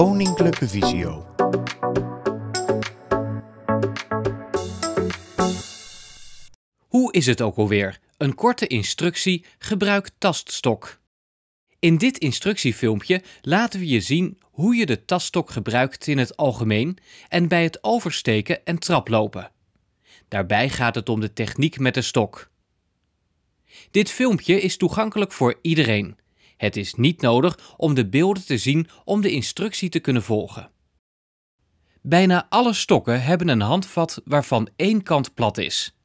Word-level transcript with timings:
Koninklijke 0.00 0.68
Visio. 0.68 1.26
Hoe 6.78 7.12
is 7.12 7.26
het 7.26 7.40
ook 7.40 7.56
alweer? 7.56 7.98
Een 8.16 8.34
korte 8.34 8.66
instructie, 8.66 9.44
gebruik 9.58 10.10
taststok. 10.18 11.00
In 11.78 11.96
dit 11.96 12.18
instructiefilmpje 12.18 13.22
laten 13.42 13.80
we 13.80 13.86
je 13.86 14.00
zien 14.00 14.38
hoe 14.42 14.74
je 14.74 14.86
de 14.86 15.04
taststok 15.04 15.50
gebruikt 15.50 16.06
in 16.06 16.18
het 16.18 16.36
algemeen 16.36 16.98
en 17.28 17.48
bij 17.48 17.62
het 17.62 17.84
oversteken 17.84 18.64
en 18.64 18.78
traplopen. 18.78 19.50
Daarbij 20.28 20.68
gaat 20.68 20.94
het 20.94 21.08
om 21.08 21.20
de 21.20 21.32
techniek 21.32 21.78
met 21.78 21.94
de 21.94 22.02
stok. 22.02 22.50
Dit 23.90 24.10
filmpje 24.10 24.60
is 24.60 24.76
toegankelijk 24.76 25.32
voor 25.32 25.58
iedereen. 25.62 26.18
Het 26.60 26.76
is 26.76 26.94
niet 26.94 27.20
nodig 27.20 27.58
om 27.76 27.94
de 27.94 28.08
beelden 28.08 28.46
te 28.46 28.58
zien 28.58 28.88
om 29.04 29.20
de 29.20 29.30
instructie 29.30 29.88
te 29.88 29.98
kunnen 29.98 30.22
volgen. 30.22 30.70
Bijna 32.02 32.46
alle 32.48 32.72
stokken 32.72 33.22
hebben 33.22 33.48
een 33.48 33.60
handvat 33.60 34.20
waarvan 34.24 34.68
één 34.76 35.02
kant 35.02 35.34
plat 35.34 35.58
is. 35.58 35.96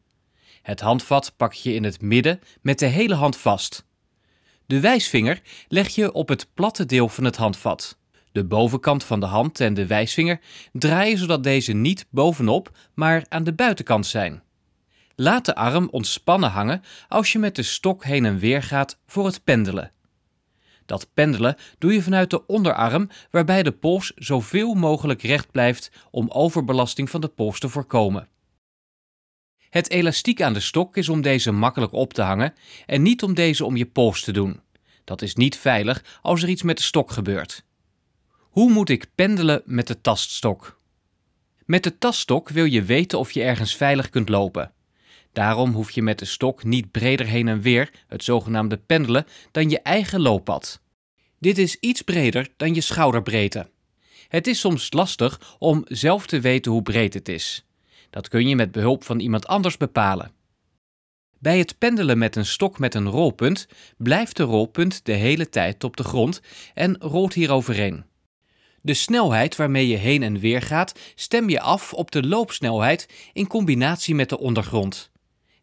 Het 0.62 0.80
handvat 0.80 1.34
pak 1.38 1.54
je 1.54 1.73
in 1.73 1.84
het 1.84 2.02
midden 2.02 2.40
met 2.62 2.80
de 2.80 2.86
hele 2.86 3.13
hand 3.13 3.38
vast. 3.38 3.86
De 4.66 4.80
wijsvinger 4.80 5.41
leg 5.68 5.88
je 5.88 6.12
op 6.12 6.27
het 6.27 6.49
platte 6.54 6.85
deel 6.85 7.10
van 7.10 7.24
het 7.24 7.35
handvat. 7.35 7.98
De 8.32 8.46
bovenkant 8.46 9.04
van 9.04 9.20
de 9.20 9.26
hand 9.26 9.60
en 9.60 9.74
de 9.74 9.88
wijsvinger 9.88 10.40
draaien 10.72 11.18
zodat 11.18 11.44
deze 11.44 11.74
niet 11.74 12.05
bovenop, 12.10 12.77
maar 12.94 13.26
aan 13.30 13.44
de 13.44 13.54
buitenkant 13.54 14.05
zijn. 14.05 14.44
Laat 15.16 15.46
de 15.46 15.55
arm 15.55 15.88
ontspannen 15.91 16.49
hangen 16.49 16.82
als 17.08 17.32
je 17.32 17.40
met 17.40 17.55
de 17.55 17.63
stok 17.63 18.04
heen 18.04 18.26
en 18.26 18.38
weer 18.38 18.63
gaat 18.63 18.99
voor 19.05 19.26
het 19.26 19.44
pendelen. 19.44 19.94
Dat 20.85 21.09
pendelen 21.13 21.55
doe 21.77 21.94
je 21.94 22.02
vanuit 22.02 22.30
de 22.30 22.45
onderarm, 22.45 23.09
waarbij 23.31 23.63
de 23.63 23.71
pols 23.71 24.12
zoveel 24.16 24.73
mogelijk 24.73 25.21
recht 25.21 25.51
blijft 25.51 25.91
om 26.12 26.29
overbelasting 26.29 27.10
van 27.10 27.21
de 27.21 27.27
pols 27.27 27.60
te 27.60 27.70
voorkomen. 27.70 28.27
Het 29.70 29.90
elastiek 29.90 30.41
aan 30.41 30.54
de 30.54 30.60
stok 30.60 30.98
is 30.98 31.10
om 31.10 31.21
deze 31.21 31.51
makkelijk 31.51 31.93
op 31.93 32.13
te 32.13 32.21
hangen 32.21 32.54
en 32.85 33.01
niet 33.01 33.23
om 33.23 33.34
deze 33.34 33.65
om 33.65 33.76
je 33.76 33.85
pols 33.85 34.23
te 34.23 34.32
doen. 34.32 34.62
Dat 35.04 35.21
is 35.21 35.35
niet 35.35 35.57
veilig 35.57 36.20
als 36.21 36.43
er 36.43 36.49
iets 36.49 36.62
met 36.62 36.77
de 36.77 36.84
stok 36.84 37.12
gebeurt. 37.12 37.65
Hoe 38.40 38.71
moet 38.71 38.90
ik 38.90 39.07
pendelen 39.15 39.62
met 39.65 39.88
de 39.88 40.01
taststok? 40.01 40.79
Met 41.65 41.84
de 41.84 41.98
taststok 41.98 42.49
wil 42.49 42.65
je 42.65 42.84
weten 42.84 43.20
of 43.20 43.32
je 43.32 43.43
ergens 43.43 43.76
veilig 43.76 44.10
kunt 44.10 44.29
lopen. 44.29 44.71
Daarom 45.36 45.72
hoef 45.72 45.91
je 45.91 46.02
met 46.02 46.20
de 46.20 46.26
stok 46.26 46.64
niet 46.64 46.91
breder 46.91 47.26
heen 47.26 47.48
en 47.48 47.62
weer, 47.62 47.91
het 48.08 48.24
zogenaamde 48.24 48.78
pendelen, 48.78 49.26
dan 49.52 49.70
je 49.70 49.80
eigen 49.82 50.22
looppad. 50.22 50.82
Dit 51.40 51.58
is 51.58 51.76
iets 51.80 52.02
breder 52.02 52.48
dan 52.58 52.74
je 52.74 52.82
schouderbreedte. 52.82 53.70
Het 54.28 54.48
is 54.48 54.60
soms 54.60 54.94
lastig 54.94 55.56
om 55.60 55.86
zelf 55.88 56.26
te 56.26 56.40
weten 56.40 56.72
hoe 56.72 56.82
breed 56.82 57.13
het 57.13 57.30
is. 57.30 57.66
Dat 58.10 58.28
kun 58.28 58.48
je 58.48 58.56
met 58.56 58.72
behulp 58.72 59.04
van 59.04 59.20
iemand 59.20 59.48
anders 59.48 59.78
bepalen. 59.78 60.32
Bij 61.40 61.58
het 61.58 61.78
pendelen 61.78 62.18
met 62.18 62.36
een 62.36 62.46
stok 62.46 62.80
met 62.80 62.96
een 62.96 63.10
rolpunt 63.10 63.68
blijft 63.98 64.38
de 64.38 64.44
rolpunt 64.44 65.06
de 65.06 65.13
hele 65.13 65.50
tijd 65.50 65.84
op 65.84 65.97
de 65.97 66.03
grond 66.03 66.41
en 66.74 66.97
rolt 67.00 67.34
hier 67.34 67.52
overheen. 67.52 68.03
De 68.81 68.94
snelheid 68.94 69.56
waarmee 69.56 69.88
je 69.88 69.97
heen 69.97 70.24
en 70.24 70.40
weer 70.40 70.62
gaat, 70.62 71.00
stem 71.16 71.50
je 71.50 71.62
af 71.62 71.94
op 71.94 72.12
de 72.12 72.28
loopsnelheid 72.28 73.09
in 73.34 73.47
combinatie 73.47 74.16
met 74.16 74.30
de 74.30 74.40
ondergrond. 74.40 75.13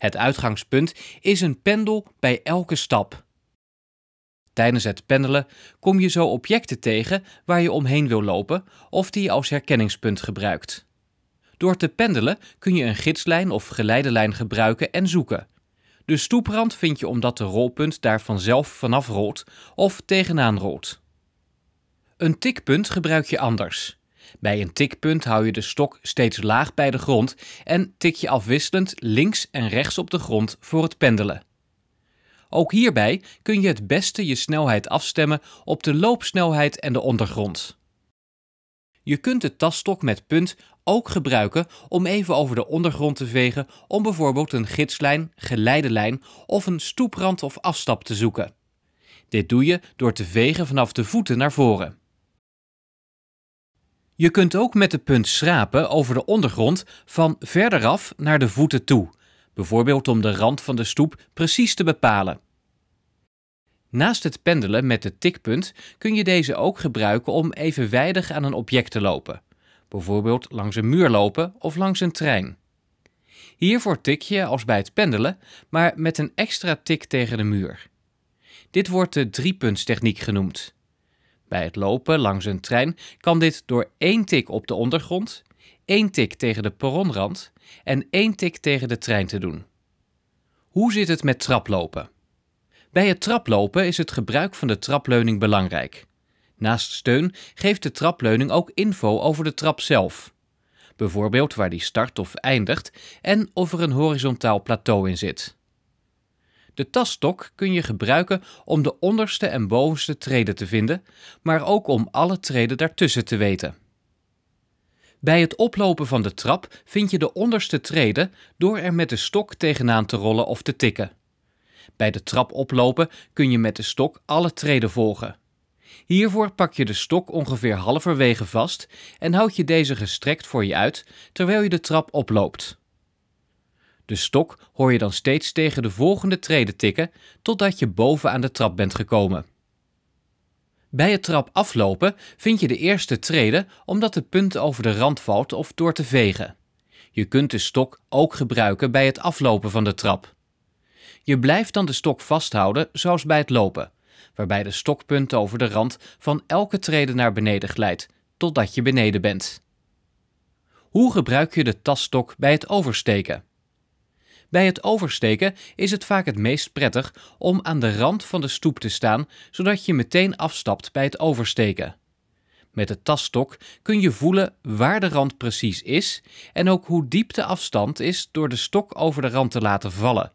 Het 0.03 0.17
uitgangspunt 0.17 0.95
is 1.20 1.41
een 1.41 1.62
pendel 1.62 2.06
bij 2.20 2.42
elke 2.42 2.75
stap. 2.75 3.25
Tijdens 4.53 4.84
het 4.84 5.06
pendelen 5.06 5.47
kom 5.78 6.00
je 6.00 6.09
zo 6.09 6.27
objecten 6.27 6.81
tegen 6.81 7.25
waar 7.44 7.61
je 7.61 7.72
omheen 7.72 8.09
wil 8.09 8.22
lopen 8.22 8.64
of 8.91 9.11
die 9.11 9.22
je 9.22 9.31
als 9.31 9.48
herkenningspunt 9.48 10.22
gebruikt. 10.22 10.86
Door 11.56 11.77
te 11.77 11.89
pendelen 11.89 12.39
kun 12.59 12.75
je 12.75 12.84
een 12.84 12.94
gidslijn 12.94 13.50
of 13.50 13.67
geleidelijn 13.67 14.34
gebruiken 14.34 14.93
en 14.93 15.09
zoeken. 15.09 15.49
De 16.05 16.16
stoeprand 16.16 16.75
vind 16.75 16.99
je 16.99 17.09
omdat 17.09 17.38
de 17.38 17.44
rolpunt 17.44 18.00
daar 18.00 18.21
vanzelf 18.21 18.69
vanaf 18.69 19.09
rolt 19.09 19.44
of 19.75 20.00
tegenaan 20.05 20.59
rolt. 20.59 21.00
Een 22.16 22.38
tikpunt 22.38 22.91
gebruik 22.91 23.26
je 23.26 23.38
anders. 23.38 24.00
Bij 24.41 24.60
een 24.60 24.72
tikpunt 24.72 25.25
hou 25.25 25.47
je 25.47 25.53
de 25.53 25.60
stok 25.60 25.98
steeds 26.03 26.43
laag 26.43 26.75
bij 26.75 26.91
de 26.91 26.98
grond 26.98 27.37
en 27.65 27.94
tik 27.98 28.15
je 28.15 28.28
afwisselend 28.28 28.94
links 28.97 29.50
en 29.50 29.69
rechts 29.69 29.98
op 29.98 30.10
de 30.10 30.19
grond 30.19 30.56
voor 30.60 30.82
het 30.82 30.98
pendelen. 30.98 31.43
Ook 32.48 32.72
hierbij 32.72 33.22
kun 33.43 33.60
je 33.60 33.69
het 33.69 33.87
beste 33.87 34.26
je 34.26 34.34
snelheid 34.34 34.88
afstemmen 34.88 35.41
op 35.65 35.82
de 35.82 35.94
loopsnelheid 35.94 36.81
en 36.81 36.93
de 36.93 37.00
ondergrond. 37.00 37.78
Je 39.03 39.16
kunt 39.16 39.41
de 39.41 39.56
taststok 39.56 40.03
met 40.03 40.26
punt 40.26 40.56
ook 40.84 41.09
gebruiken 41.09 41.66
om 41.88 42.06
even 42.06 42.37
over 42.37 42.54
de 42.54 42.66
ondergrond 42.66 43.16
te 43.16 43.26
vegen 43.26 43.66
om 43.88 44.03
bijvoorbeeld 44.03 44.53
een 44.53 44.66
gidslijn, 44.66 45.32
geleidelijn 45.34 46.22
of 46.47 46.66
een 46.66 46.81
stoeprand 46.81 47.43
of 47.43 47.59
afstap 47.59 48.04
te 48.04 48.14
zoeken. 48.14 48.54
Dit 49.28 49.49
doe 49.49 49.64
je 49.64 49.81
door 49.97 50.12
te 50.12 50.25
vegen 50.25 50.66
vanaf 50.66 50.93
de 50.93 51.04
voeten 51.04 51.38
naar 51.38 51.53
voren. 51.53 52.01
Je 54.22 54.31
kunt 54.31 54.56
ook 54.56 54.75
met 54.75 54.91
de 54.91 54.99
punt 54.99 55.28
schrapen 55.28 55.91
over 55.91 56.15
de 56.15 56.25
ondergrond 56.25 56.84
van 57.05 57.37
verderaf 57.38 58.15
naar 58.16 58.38
de 58.38 58.49
voeten 58.49 58.84
toe, 58.84 59.10
bijvoorbeeld 59.55 60.09
om 60.09 60.21
de 60.21 60.37
rand 60.37 60.60
van 60.60 60.77
de 60.77 60.84
stoep 60.84 61.22
precies 61.34 61.75
te 61.75 61.84
bepalen. 61.84 62.41
Naast 63.88 64.22
het 64.22 64.43
pendelen 64.43 64.87
met 64.87 65.03
de 65.03 65.19
tikpunt 65.19 65.75
kun 65.99 66.15
je 66.15 66.25
deze 66.25 66.55
ook 66.55 66.78
gebruiken 66.78 67.32
om 67.32 67.53
evenwijdig 67.53 68.31
aan 68.31 68.44
een 68.44 68.53
object 68.53 68.91
te 68.91 69.00
lopen, 69.00 69.43
bijvoorbeeld 69.88 70.47
langs 70.53 70.77
een 70.77 70.88
muur 70.88 71.11
lopen 71.11 71.55
of 71.59 71.77
langs 71.77 72.00
een 72.00 72.12
trein. 72.12 72.56
Hiervoor 73.56 74.00
tik 74.00 74.22
je 74.22 74.44
als 74.44 74.65
bij 74.65 74.77
het 74.77 74.93
pendelen, 74.93 75.38
maar 75.69 75.93
met 75.97 76.19
een 76.19 76.32
extra 76.34 76.81
tik 76.82 77.05
tegen 77.05 77.37
de 77.37 77.44
muur. 77.44 77.88
Dit 78.71 78.88
wordt 78.88 79.15
de 79.15 79.31
driepuntstechniek 79.31 80.19
genoemd. 80.19 80.75
Bij 81.52 81.64
het 81.64 81.76
lopen 81.76 82.18
langs 82.18 82.44
een 82.44 82.60
trein 82.60 82.96
kan 83.20 83.38
dit 83.38 83.62
door 83.66 83.90
één 83.98 84.24
tik 84.24 84.48
op 84.48 84.66
de 84.66 84.74
ondergrond, 84.74 85.42
één 85.84 86.10
tik 86.10 86.34
tegen 86.34 86.62
de 86.62 86.70
perronrand 86.70 87.52
en 87.84 88.06
één 88.10 88.34
tik 88.34 88.58
tegen 88.58 88.88
de 88.88 88.98
trein 88.98 89.26
te 89.26 89.38
doen. 89.38 89.64
Hoe 90.68 90.92
zit 90.92 91.08
het 91.08 91.22
met 91.22 91.38
traplopen? 91.38 92.10
Bij 92.90 93.08
het 93.08 93.20
traplopen 93.20 93.86
is 93.86 93.96
het 93.96 94.10
gebruik 94.10 94.54
van 94.54 94.68
de 94.68 94.78
trapleuning 94.78 95.38
belangrijk. 95.38 96.06
Naast 96.56 96.92
steun 96.92 97.34
geeft 97.54 97.82
de 97.82 97.90
trapleuning 97.90 98.50
ook 98.50 98.70
info 98.74 99.20
over 99.20 99.44
de 99.44 99.54
trap 99.54 99.80
zelf. 99.80 100.34
Bijvoorbeeld 100.96 101.54
waar 101.54 101.70
die 101.70 101.82
start 101.82 102.19
of 102.19 102.34
eindigt 102.34 102.92
en 103.20 103.50
of 103.52 103.72
er 103.72 103.82
een 103.82 103.90
horizontaal 103.90 104.62
plateau 104.62 105.08
in 105.08 105.19
zit. 105.19 105.56
De 106.75 106.91
taststok 106.91 107.50
kun 107.55 107.72
je 107.72 107.83
gebruiken 107.83 108.43
om 108.65 108.83
de 108.83 108.99
onderste 108.99 109.47
en 109.47 109.69
bovenste 109.69 110.19
treden 110.19 110.55
te 110.55 110.66
vinden, 110.66 111.05
maar 111.43 111.66
ook 111.66 111.87
om 111.87 112.09
alle 112.10 112.41
treden 112.41 112.77
daartussen 112.77 113.25
te 113.25 113.37
weten. 113.37 113.77
Bij 115.19 115.41
het 115.41 115.56
oplopen 115.56 116.06
van 116.06 116.22
de 116.22 116.34
trap 116.34 116.81
vind 116.84 117.11
je 117.11 117.19
de 117.19 117.32
onderste 117.32 117.81
treden 117.81 118.34
door 118.56 118.78
er 118.78 118.94
met 118.94 119.09
de 119.09 119.16
stok 119.16 119.55
tegenaan 119.55 120.06
te 120.06 120.16
rollen 120.16 120.47
of 120.47 120.62
te 120.62 120.77
tikken. 120.77 121.12
Bij 121.97 122.11
de 122.11 122.22
trap 122.22 122.53
oplopen 122.53 123.09
kun 123.32 123.50
je 123.50 123.59
met 123.59 123.77
de 123.77 123.82
stok 123.82 124.21
alle 124.25 124.53
treden 124.53 124.91
volgen. 124.91 125.37
Hiervoor 126.06 126.50
pak 126.50 126.75
je 126.75 126.84
de 126.84 126.93
stok 126.93 127.32
ongeveer 127.32 127.75
halverwege 127.75 128.44
vast 128.44 128.88
en 129.19 129.34
houd 129.34 129.56
je 129.56 129.65
deze 129.65 129.97
gestrekt 129.97 130.47
voor 130.47 130.65
je 130.65 130.77
uit 130.77 131.06
terwijl 131.32 131.62
je 131.62 131.69
de 131.69 131.81
trap 131.81 132.09
oploopt. 132.15 132.81
De 134.12 134.19
stok 134.19 134.59
hoor 134.73 134.93
je 134.93 134.99
dan 134.99 135.12
steeds 135.12 135.53
tegen 135.53 135.83
de 135.83 135.91
volgende 135.91 136.39
treden 136.39 136.77
tikken 136.77 137.11
totdat 137.43 137.78
je 137.78 137.87
boven 137.87 138.31
aan 138.31 138.41
de 138.41 138.50
trap 138.50 138.77
bent 138.77 138.95
gekomen. 138.95 139.47
Bij 140.89 141.11
het 141.11 141.23
trap 141.23 141.49
aflopen 141.53 142.14
vind 142.37 142.61
je 142.61 142.69
de 142.69 142.76
eerste 142.76 143.19
treden 143.19 143.69
omdat 143.85 144.14
de 144.14 144.23
punt 144.23 144.56
over 144.56 144.82
de 144.82 144.97
rand 144.97 145.20
valt 145.20 145.53
of 145.53 145.73
door 145.75 145.93
te 145.93 146.05
vegen. 146.05 146.56
Je 147.11 147.25
kunt 147.25 147.50
de 147.50 147.59
stok 147.59 148.00
ook 148.09 148.35
gebruiken 148.35 148.91
bij 148.91 149.06
het 149.06 149.19
aflopen 149.19 149.70
van 149.70 149.85
de 149.85 149.94
trap. 149.94 150.35
Je 151.23 151.38
blijft 151.38 151.75
dan 151.75 151.87
de 151.87 151.93
stok 151.93 152.20
vasthouden 152.20 152.88
zoals 152.93 153.25
bij 153.25 153.38
het 153.38 153.50
lopen, 153.50 153.93
waarbij 154.35 154.62
de 154.62 154.70
stokpunt 154.70 155.35
over 155.35 155.58
de 155.58 155.69
rand 155.69 155.97
van 156.19 156.43
elke 156.47 156.79
trede 156.79 157.15
naar 157.15 157.32
beneden 157.32 157.69
glijdt, 157.69 158.08
totdat 158.37 158.75
je 158.75 158.82
beneden 158.82 159.20
bent. 159.20 159.62
Hoe 160.79 161.12
gebruik 161.12 161.55
je 161.55 161.65
de 161.65 161.82
tasstok 161.82 162.35
bij 162.38 162.53
het 162.53 162.69
oversteken? 162.69 163.44
Bij 164.52 164.66
het 164.66 164.82
oversteken 164.82 165.54
is 165.75 165.90
het 165.90 166.04
vaak 166.04 166.26
het 166.26 166.38
meest 166.38 166.72
prettig 166.72 167.14
om 167.38 167.60
aan 167.62 167.78
de 167.78 167.96
rand 167.96 168.25
van 168.25 168.40
de 168.40 168.49
stoep 168.49 168.78
te 168.78 168.88
staan, 168.88 169.28
zodat 169.50 169.84
je 169.84 169.94
meteen 169.94 170.37
afstapt 170.37 170.93
bij 170.93 171.04
het 171.04 171.19
oversteken. 171.19 171.96
Met 172.72 172.88
de 172.88 173.02
tasstok 173.02 173.56
kun 173.82 174.00
je 174.00 174.10
voelen 174.10 174.54
waar 174.62 175.00
de 175.00 175.08
rand 175.08 175.37
precies 175.37 175.82
is 175.82 176.22
en 176.52 176.69
ook 176.69 176.87
hoe 176.87 177.08
diep 177.08 177.32
de 177.32 177.44
afstand 177.44 178.00
is 178.00 178.28
door 178.32 178.49
de 178.49 178.56
stok 178.56 179.00
over 179.00 179.22
de 179.22 179.28
rand 179.28 179.50
te 179.50 179.60
laten 179.60 179.93
vallen. 179.93 180.32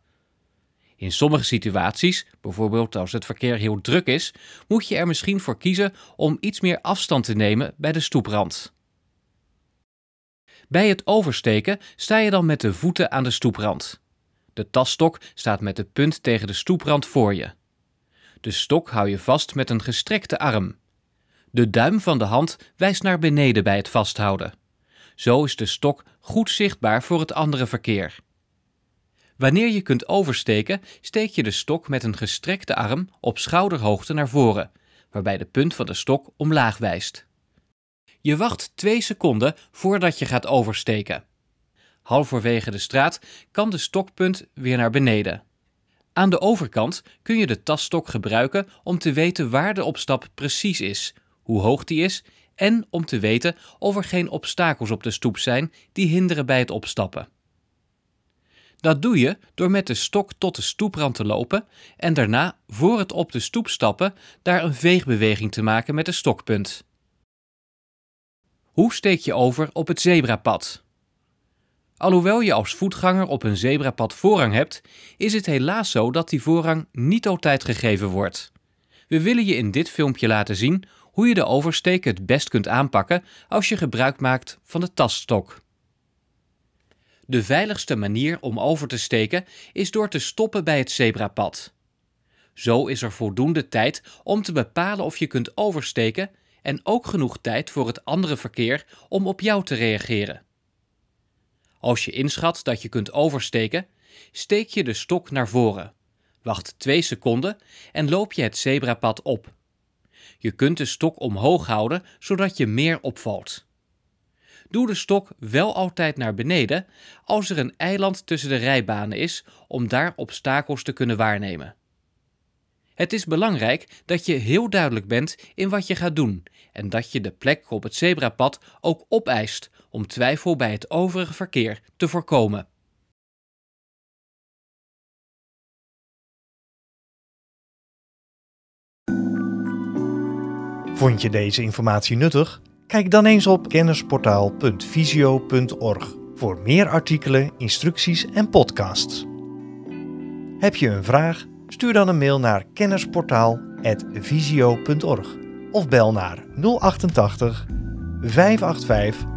In 0.96 1.12
sommige 1.12 1.44
situaties, 1.44 2.26
bijvoorbeeld 2.42 2.96
als 2.96 3.12
het 3.12 3.26
verkeer 3.26 3.58
heel 3.58 3.82
druk 3.82 4.08
is, 4.08 4.34
moet 4.68 4.88
je 4.88 4.96
er 4.96 5.08
misschien 5.08 5.40
voor 5.40 5.58
kiezen 5.58 5.94
om 6.16 6.38
iets 6.40 6.60
meer 6.60 6.82
afstand 6.82 7.24
te 7.24 7.34
nemen 7.34 7.74
bij 7.76 7.92
de 7.92 8.00
stoeprand. 8.00 8.74
Bij 10.68 10.90
het 10.90 11.08
oversteken 11.08 11.80
sta 11.96 12.18
je 12.18 12.30
dan 12.30 12.46
met 12.46 12.62
de 12.62 12.74
voeten 12.74 13.12
aan 13.12 13.24
de 13.24 13.32
stoeprand. 13.32 14.06
De 14.58 14.70
tasstok 14.70 15.20
staat 15.34 15.62
met 15.62 15.76
de 15.76 15.84
punt 15.84 16.24
tegen 16.24 16.48
de 16.48 16.54
stoeprand 16.54 17.06
voor 17.06 17.34
je. 17.34 17.52
De 18.42 18.52
stok 18.52 18.90
hou 18.90 19.10
je 19.10 19.20
vast 19.20 19.56
met 19.56 19.70
een 19.70 19.82
gestrekte 19.82 20.40
arm. 20.40 20.76
De 21.52 21.70
duim 21.70 22.00
van 22.00 22.18
de 22.18 22.24
hand 22.24 22.58
wijst 22.76 23.04
naar 23.04 23.20
beneden 23.20 23.64
bij 23.64 23.76
het 23.76 23.90
vasthouden. 23.90 24.54
Zo 25.16 25.44
is 25.44 25.56
de 25.56 25.66
stok 25.66 26.04
goed 26.20 26.50
zichtbaar 26.50 27.04
voor 27.04 27.20
het 27.20 27.34
andere 27.34 27.68
verkeer. 27.68 28.16
Wanneer 29.36 29.70
je 29.70 29.82
kunt 29.82 30.08
oversteken, 30.08 30.82
steek 31.02 31.30
je 31.30 31.44
de 31.44 31.52
stok 31.52 31.88
met 31.88 32.04
een 32.04 32.18
gestrekte 32.18 32.76
arm 32.76 33.10
op 33.20 33.38
schouderhoogte 33.38 34.14
naar 34.14 34.30
voren, 34.30 34.72
waarbij 35.12 35.38
de 35.38 35.46
punt 35.46 35.74
van 35.74 35.86
de 35.86 35.94
stok 35.94 36.30
omlaag 36.38 36.78
wijst. 36.78 37.26
Je 38.22 38.38
wacht 38.38 38.72
2 38.76 39.02
seconden 39.02 39.56
voordat 39.72 40.20
je 40.20 40.26
gaat 40.26 40.48
oversteken. 40.48 41.27
Halverwege 42.08 42.72
de 42.72 42.78
straat 42.78 43.20
kan 43.52 43.70
de 43.70 43.78
stokpunt 43.78 44.46
weer 44.54 44.78
naar 44.78 44.90
beneden. 44.90 45.44
Aan 46.14 46.30
de 46.30 46.42
overkant 46.42 47.04
kun 47.22 47.38
je 47.38 47.48
de 47.48 47.64
tasstok 47.64 48.08
gebruiken 48.08 48.68
om 48.84 48.98
te 48.98 49.14
weten 49.14 49.50
waar 49.50 49.74
de 49.74 49.84
opstap 49.84 50.28
precies 50.34 50.82
is, 50.82 51.14
hoe 51.42 51.62
hoog 51.62 51.84
die 51.84 52.04
is 52.04 52.24
en 52.56 52.86
om 52.90 53.06
te 53.06 53.20
weten 53.20 53.56
of 53.80 53.96
er 53.96 54.04
geen 54.04 54.30
obstakels 54.30 54.92
op 54.92 55.04
de 55.04 55.12
stoep 55.12 55.38
zijn 55.38 55.74
die 55.92 56.08
hinderen 56.08 56.46
bij 56.46 56.60
het 56.60 56.72
opstappen. 56.72 57.30
Dat 58.78 59.02
doe 59.02 59.20
je 59.20 59.38
door 59.54 59.72
met 59.72 59.88
de 59.88 59.94
stok 59.94 60.32
tot 60.38 60.56
de 60.56 60.62
stoeprand 60.62 61.16
te 61.16 61.26
lopen 61.26 61.66
en 61.98 62.14
daarna 62.14 62.58
voor 62.68 63.00
het 63.00 63.12
op 63.12 63.32
de 63.32 63.40
stoep 63.40 63.68
stappen 63.68 64.14
daar 64.42 64.64
een 64.64 64.76
veegbeweging 64.76 65.52
te 65.52 65.62
maken 65.62 65.96
met 65.96 66.06
de 66.06 66.12
stokpunt. 66.12 66.84
Hoe 68.64 68.94
steek 68.94 69.20
je 69.20 69.34
over 69.34 69.70
op 69.74 69.88
het 69.88 70.02
zebrapad? 70.02 70.86
Alhoewel 71.98 72.40
je 72.40 72.54
als 72.54 72.76
voetganger 72.76 73.26
op 73.26 73.44
een 73.44 73.58
zebrapad 73.58 74.14
voorrang 74.14 74.54
hebt, 74.54 74.82
is 75.18 75.34
het 75.34 75.46
helaas 75.46 75.92
zo 75.92 76.12
dat 76.12 76.30
die 76.30 76.42
voorrang 76.42 76.88
niet 76.92 77.28
altijd 77.28 77.64
gegeven 77.64 78.08
wordt. 78.08 78.52
We 79.08 79.22
willen 79.22 79.46
je 79.46 79.56
in 79.56 79.72
dit 79.72 79.90
filmpje 79.90 80.28
laten 80.28 80.56
zien 80.56 80.84
hoe 81.02 81.28
je 81.28 81.34
de 81.34 81.46
oversteek 81.46 82.04
het 82.04 82.26
best 82.26 82.50
kunt 82.50 82.68
aanpakken 82.68 83.24
als 83.48 83.70
je 83.70 83.78
gebruik 83.78 84.20
maakt 84.20 84.60
van 84.64 84.82
de 84.82 84.94
taststok. 84.94 85.62
De 87.26 87.44
veiligste 87.44 87.96
manier 87.96 88.38
om 88.42 88.60
over 88.60 88.88
te 88.88 88.98
steken 88.98 89.46
is 89.74 89.92
door 89.92 90.10
te 90.10 90.20
stoppen 90.20 90.64
bij 90.64 90.78
het 90.78 90.92
zebrapad. 90.92 91.74
Zo 92.54 92.86
is 92.86 93.02
er 93.02 93.12
voldoende 93.12 93.68
tijd 93.68 94.04
om 94.24 94.42
te 94.42 94.52
bepalen 94.52 95.06
of 95.06 95.18
je 95.18 95.28
kunt 95.28 95.58
oversteken 95.58 96.30
en 96.62 96.80
ook 96.84 97.06
genoeg 97.06 97.38
tijd 97.42 97.70
voor 97.70 97.88
het 97.88 98.06
andere 98.06 98.38
verkeer 98.38 98.86
om 99.10 99.28
op 99.28 99.42
jou 99.42 99.64
te 99.64 99.76
reageren. 99.76 100.47
Als 101.88 102.06
je 102.06 102.12
inschat 102.12 102.60
dat 102.64 102.82
je 102.82 102.90
kunt 102.90 103.12
oversteken, 103.12 103.88
steek 104.32 104.70
je 104.70 104.84
de 104.84 104.94
stok 104.94 105.32
naar 105.32 105.48
voren, 105.48 105.94
wacht 106.42 106.76
2 106.78 107.02
seconden 107.02 107.58
en 107.92 108.10
loop 108.10 108.34
je 108.34 108.42
het 108.42 108.58
zebrapad 108.58 109.22
op. 109.22 109.54
Je 110.38 110.52
kunt 110.52 110.78
de 110.78 110.86
stok 110.86 111.20
omhoog 111.20 111.68
houden 111.68 112.04
zodat 112.20 112.58
je 112.58 112.68
meer 112.68 113.02
opvalt. 113.02 113.66
Doe 114.70 114.88
de 114.88 114.94
stok 114.94 115.30
wel 115.40 115.76
altijd 115.76 116.18
naar 116.18 116.34
beneden 116.34 116.86
als 117.24 117.50
er 117.50 117.58
een 117.58 117.74
eiland 117.78 118.26
tussen 118.26 118.50
de 118.50 118.56
rijbanen 118.56 119.18
is 119.18 119.46
om 119.68 119.88
daar 119.88 120.14
obstakels 120.16 120.84
te 120.84 120.94
kunnen 120.94 121.18
waarnemen. 121.18 121.76
Het 122.94 123.14
is 123.14 123.26
belangrijk 123.26 124.02
dat 124.06 124.26
je 124.26 124.34
heel 124.34 124.70
duidelijk 124.70 125.08
bent 125.08 125.38
in 125.56 125.70
wat 125.70 125.88
je 125.88 125.96
gaat 125.96 126.16
doen 126.16 126.44
en 126.72 126.90
dat 126.90 127.12
je 127.12 127.22
de 127.22 127.32
plek 127.32 127.72
op 127.72 127.84
het 127.84 127.96
zebrapad 127.96 128.60
ook 128.82 129.06
opeist 129.10 129.70
om 129.90 130.08
twijfel 130.08 130.56
bij 130.56 130.72
het 130.72 130.90
overige 130.90 131.34
verkeer 131.34 131.82
te 131.98 132.08
voorkomen. 132.08 132.68
Vond 140.94 141.22
je 141.22 141.30
deze 141.30 141.62
informatie 141.62 142.18
nuttig? 142.18 142.62
Kijk 142.88 143.12
dan 143.12 143.26
eens 143.26 143.48
op 143.48 143.70
kennisportaal.visio.org 143.70 146.16
voor 146.36 146.60
meer 146.60 146.90
artikelen, 146.90 147.52
instructies 147.58 148.26
en 148.26 148.50
podcasts. 148.50 149.26
Heb 150.60 150.76
je 150.76 150.90
een 150.90 151.04
vraag? 151.04 151.46
Stuur 151.68 151.94
dan 151.94 152.08
een 152.08 152.18
mail 152.18 152.40
naar 152.40 152.64
kennisportaal.visio.org 152.74 155.36
of 155.72 155.88
bel 155.88 156.12
naar 156.12 156.46
088 156.80 157.66
585 158.22 159.37